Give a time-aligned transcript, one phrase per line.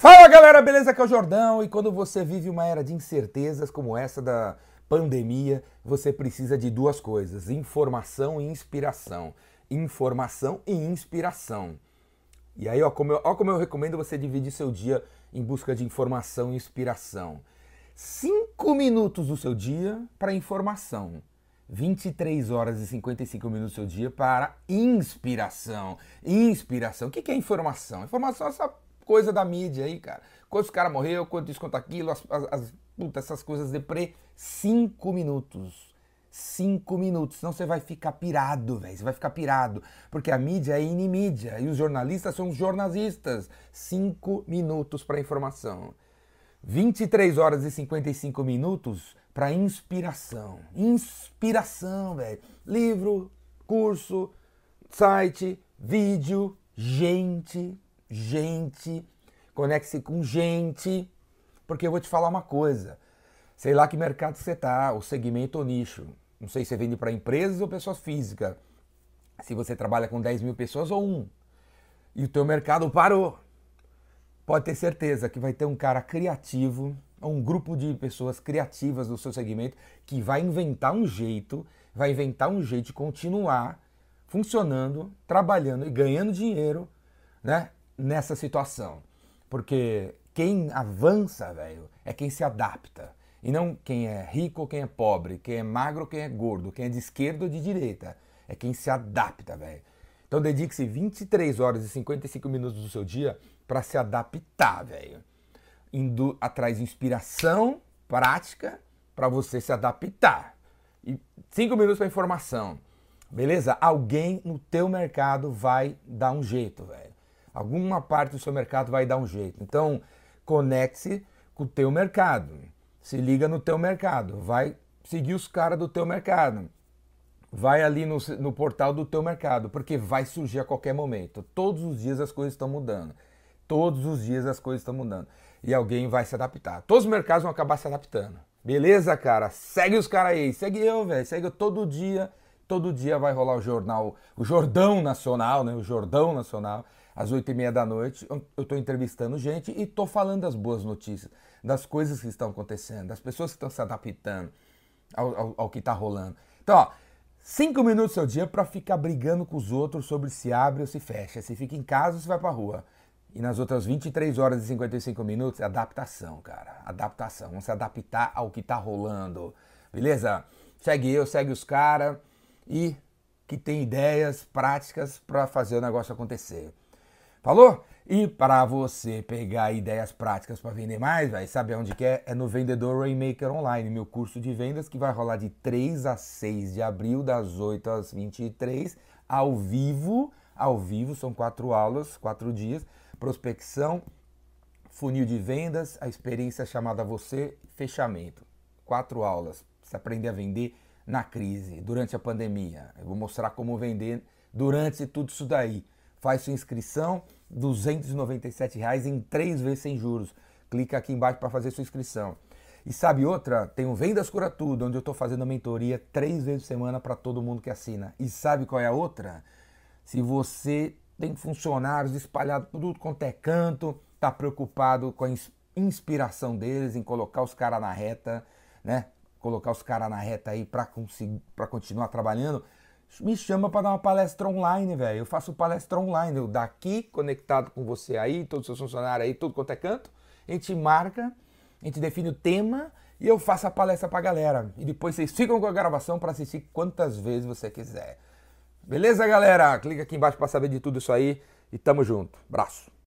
[0.00, 0.92] Fala galera, beleza?
[0.92, 4.56] Aqui é o Jordão e quando você vive uma era de incertezas como essa da
[4.88, 9.34] pandemia, você precisa de duas coisas: informação e inspiração.
[9.70, 11.78] Informação e inspiração.
[12.56, 15.74] E aí, ó como, eu, ó como eu recomendo você dividir seu dia em busca
[15.74, 17.42] de informação e inspiração.
[17.94, 21.22] Cinco minutos do seu dia para informação.
[21.68, 25.98] 23 horas e 55 minutos do seu dia para inspiração.
[26.24, 27.08] Inspiração.
[27.08, 28.02] O que é informação?
[28.02, 28.72] Informação é essa
[29.04, 30.22] coisa da mídia aí, cara.
[30.48, 34.14] Quantos caras morreu, quanto isso, quanto aquilo, as, as, as puta, essas coisas de pre.
[34.36, 35.90] Cinco minutos.
[36.30, 38.96] Cinco minutos, senão você vai ficar pirado, velho.
[38.96, 39.82] Você vai ficar pirado.
[40.10, 43.50] Porque a mídia é inimídia e os jornalistas são jornalistas.
[43.72, 45.92] Cinco minutos para informação.
[46.62, 50.60] 23 horas e 55 minutos para inspiração.
[50.74, 52.38] Inspiração, velho.
[52.66, 53.30] Livro,
[53.66, 54.30] curso,
[54.90, 57.76] site, vídeo, gente,
[58.10, 59.06] gente,
[59.54, 61.08] conecte-se com gente,
[61.66, 62.98] porque eu vou te falar uma coisa.
[63.56, 66.06] Sei lá que mercado você tá, o segmento ou nicho.
[66.40, 68.56] Não sei se você vende para empresas ou pessoas físicas.
[69.42, 71.28] Se você trabalha com 10 mil pessoas ou um.
[72.14, 73.38] E o teu mercado parou.
[74.44, 79.16] Pode ter certeza que vai ter um cara criativo, um grupo de pessoas criativas do
[79.16, 81.64] seu segmento que vai inventar um jeito,
[81.94, 83.78] vai inventar um jeito de continuar
[84.26, 86.88] funcionando, trabalhando e ganhando dinheiro,
[87.42, 87.70] né?
[88.00, 89.02] Nessa situação.
[89.48, 93.14] Porque quem avança, velho, é quem se adapta.
[93.42, 96.70] E não quem é rico ou quem é pobre, quem é magro quem é gordo,
[96.70, 98.16] quem é de esquerda ou de direita.
[98.46, 99.82] É quem se adapta, velho.
[100.26, 105.22] Então dedique-se 23 horas e 55 minutos do seu dia para se adaptar, velho.
[105.92, 108.80] Indo atrás de inspiração prática
[109.16, 110.56] para você se adaptar.
[111.04, 111.18] E
[111.50, 112.78] 5 minutos para informação.
[113.30, 113.76] Beleza?
[113.80, 117.19] Alguém no teu mercado vai dar um jeito, velho.
[117.52, 119.62] Alguma parte do seu mercado vai dar um jeito.
[119.62, 120.00] Então,
[120.44, 122.54] conecte-se com o teu mercado.
[123.00, 124.40] Se liga no teu mercado.
[124.40, 126.70] Vai seguir os caras do teu mercado.
[127.52, 131.42] Vai ali no, no portal do teu mercado, porque vai surgir a qualquer momento.
[131.54, 133.14] Todos os dias as coisas estão mudando.
[133.66, 135.26] Todos os dias as coisas estão mudando.
[135.62, 136.82] E alguém vai se adaptar.
[136.82, 138.38] Todos os mercados vão acabar se adaptando.
[138.62, 139.50] Beleza, cara?
[139.50, 140.52] Segue os caras aí.
[140.52, 141.26] Segue eu, velho.
[141.26, 142.30] Segue eu todo dia.
[142.68, 145.74] Todo dia vai rolar o jornal, o Jordão Nacional, né?
[145.74, 146.84] O Jordão Nacional
[147.20, 150.82] às oito e meia da noite, eu estou entrevistando gente e estou falando das boas
[150.84, 151.30] notícias,
[151.62, 154.50] das coisas que estão acontecendo, das pessoas que estão se adaptando
[155.14, 156.34] ao, ao, ao que está rolando.
[156.62, 156.90] Então, ó,
[157.42, 160.86] cinco minutos do seu dia para ficar brigando com os outros sobre se abre ou
[160.86, 162.86] se fecha, se fica em casa ou se vai para rua.
[163.34, 166.80] E nas outras 23 horas e 55 minutos, adaptação, cara.
[166.86, 167.50] Adaptação.
[167.50, 169.54] Vamos se adaptar ao que está rolando.
[169.92, 170.42] Beleza?
[170.78, 172.16] Segue eu, segue os caras
[172.66, 172.96] e
[173.46, 176.72] que tem ideias práticas para fazer o negócio acontecer.
[177.42, 177.82] Falou?
[178.06, 182.22] E para você pegar ideias práticas para vender mais, vai saber onde que é?
[182.26, 186.16] É no Vendedor Rainmaker Online, meu curso de vendas que vai rolar de 3 a
[186.18, 188.94] 6 de abril, das 8 às 23,
[189.28, 190.32] ao vivo.
[190.54, 192.84] Ao vivo, são quatro aulas, quatro dias.
[193.18, 194.02] Prospecção,
[194.90, 198.44] funil de vendas, a experiência chamada você, fechamento.
[198.84, 199.64] Quatro aulas.
[199.82, 200.74] Você aprender a vender
[201.06, 202.90] na crise, durante a pandemia.
[202.98, 205.86] Eu vou mostrar como vender durante tudo isso daí
[206.20, 210.34] faz sua inscrição, 297 reais em três vezes sem juros.
[210.70, 212.36] Clica aqui embaixo para fazer sua inscrição.
[212.86, 213.66] E sabe outra?
[213.66, 217.16] Tem o Vendas Cura Tudo, onde eu estou fazendo mentoria três vezes por semana para
[217.16, 218.14] todo mundo que assina.
[218.18, 219.44] E sabe qual é a outra?
[220.04, 225.34] Se você tem funcionários espalhados por tudo quanto é canto, está preocupado com a
[225.76, 228.44] inspiração deles em colocar os caras na reta,
[228.82, 229.06] né?
[229.38, 230.86] Colocar os caras na reta aí para
[231.66, 232.64] continuar trabalhando,
[233.18, 235.18] me chama para dar uma palestra online, velho.
[235.18, 239.34] Eu faço palestra online, eu daqui, conectado com você aí, todos os seus funcionários aí,
[239.34, 240.10] tudo quanto é canto.
[240.46, 241.32] A gente marca,
[241.82, 244.72] a gente define o tema e eu faço a palestra pra galera.
[244.76, 248.18] E depois vocês ficam com a gravação para assistir quantas vezes você quiser.
[248.82, 249.78] Beleza, galera?
[249.78, 251.42] Clica aqui embaixo para saber de tudo isso aí
[251.72, 252.38] e tamo junto.
[252.48, 252.99] Braço.